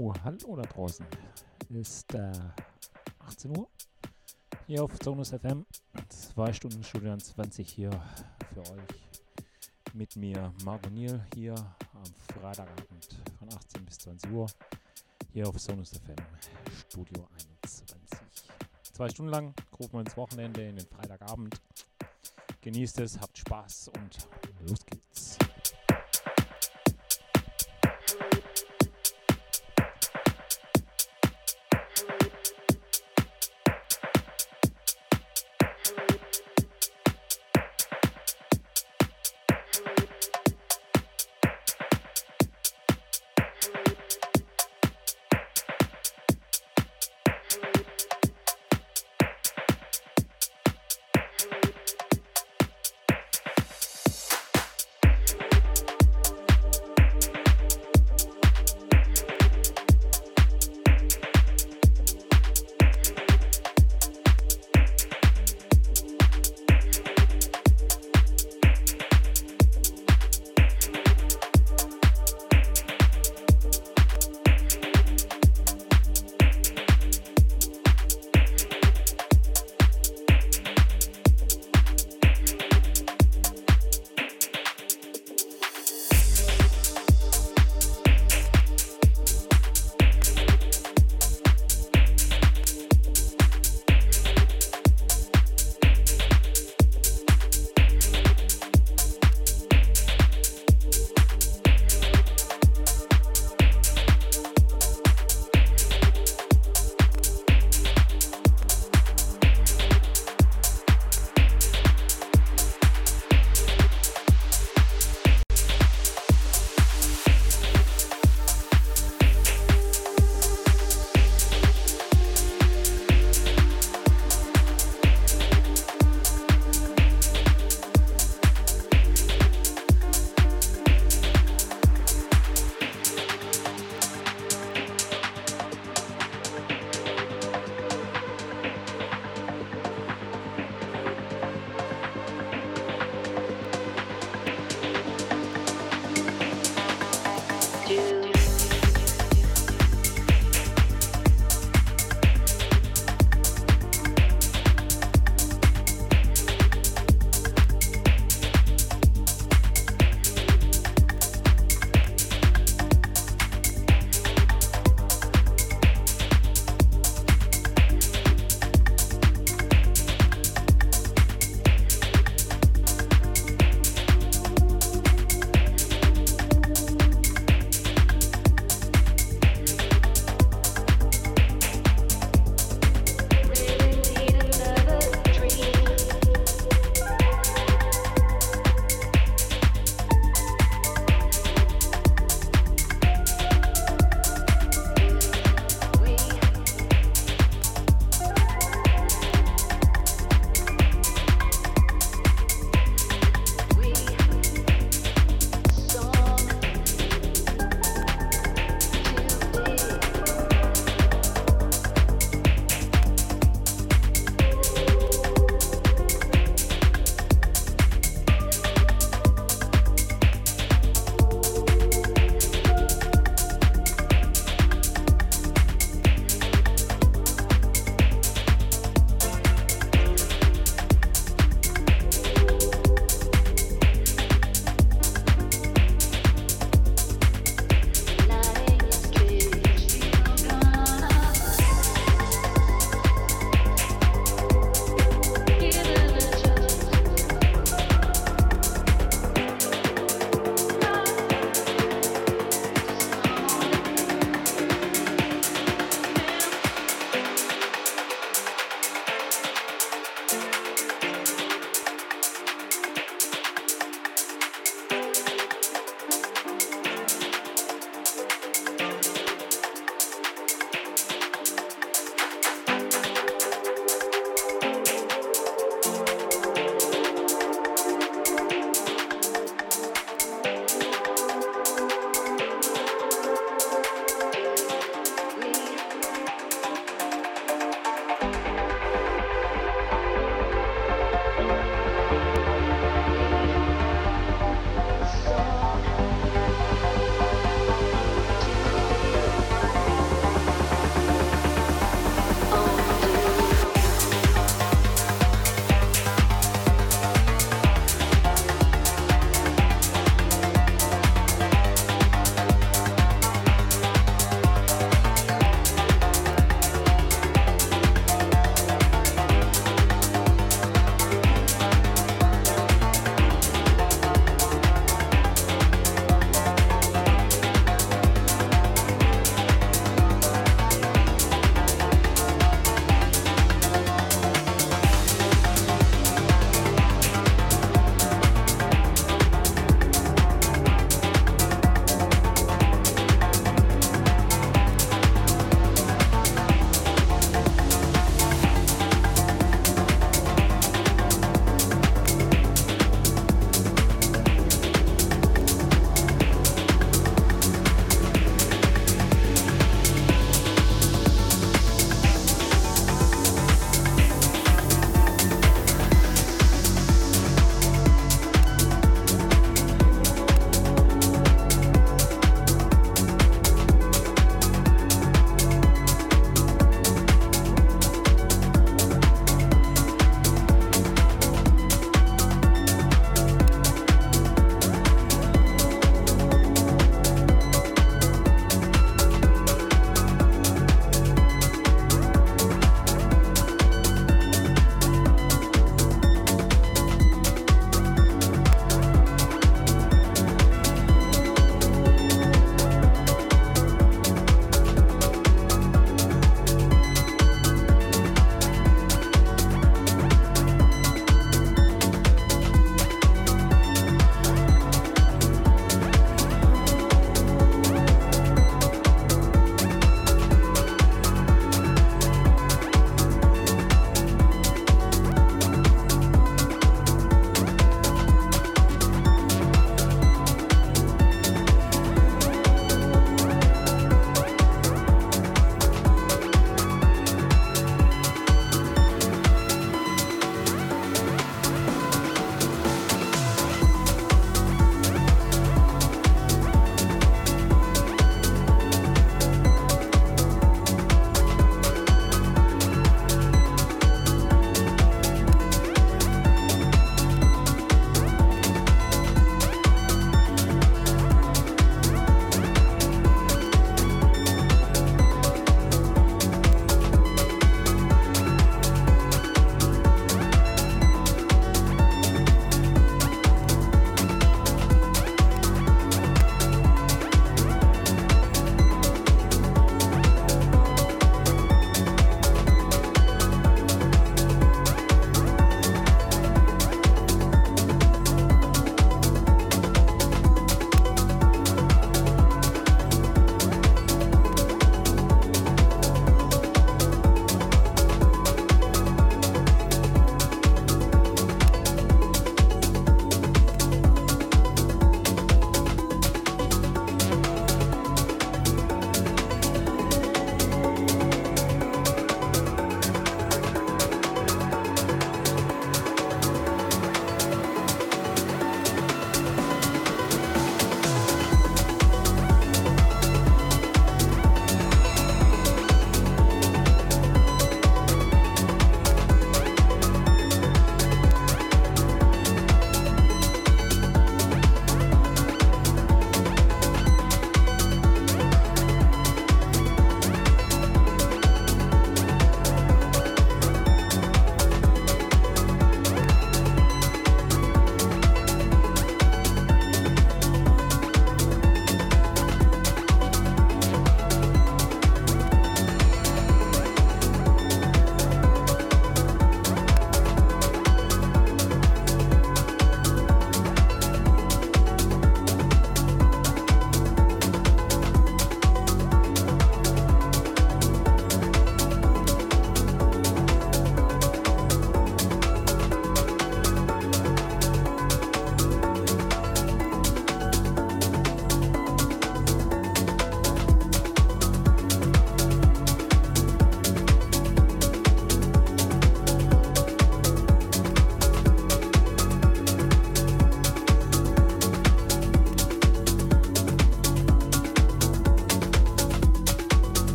[0.00, 1.04] So, hallo da draußen.
[1.68, 2.32] Ist äh,
[3.18, 3.68] 18 Uhr
[4.66, 5.66] hier auf Sonus FM.
[6.08, 7.90] Zwei Stunden Studio 20 hier
[8.54, 9.08] für euch.
[9.92, 14.46] Mit mir Marco Niel hier am Freitagabend von 18 bis 20 Uhr
[15.34, 16.16] hier auf Sonus FM
[16.88, 17.28] Studio
[17.60, 18.18] 21.
[18.94, 21.60] Zwei Stunden lang rufen wir ins Wochenende in den Freitagabend.
[22.62, 24.16] Genießt es, habt Spaß und
[24.66, 24.99] los geht's.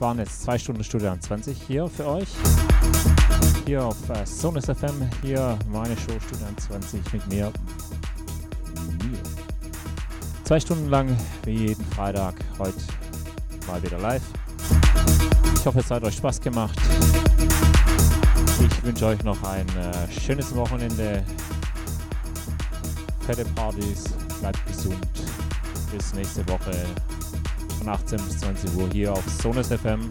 [0.00, 2.28] Waren jetzt zwei Stunden Studio 20 hier für euch.
[3.66, 7.52] Hier auf äh, Sonus FM, hier meine Show Studio 20 mit mir.
[10.44, 12.78] Zwei Stunden lang, wie jeden Freitag, heute
[13.66, 14.22] mal wieder live.
[15.54, 16.78] Ich hoffe, es hat euch Spaß gemacht.
[18.60, 21.22] Ich wünsche euch noch ein äh, schönes Wochenende.
[23.26, 24.04] Fette Partys,
[24.40, 25.06] bleibt gesund.
[25.92, 26.72] Bis nächste Woche
[27.88, 30.10] von 18 bis 20 Uhr hier auf Sonus FM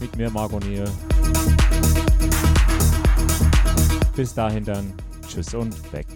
[0.00, 0.84] mit mir, Marco Niel.
[4.14, 4.92] Bis dahin dann,
[5.26, 6.06] tschüss und weg.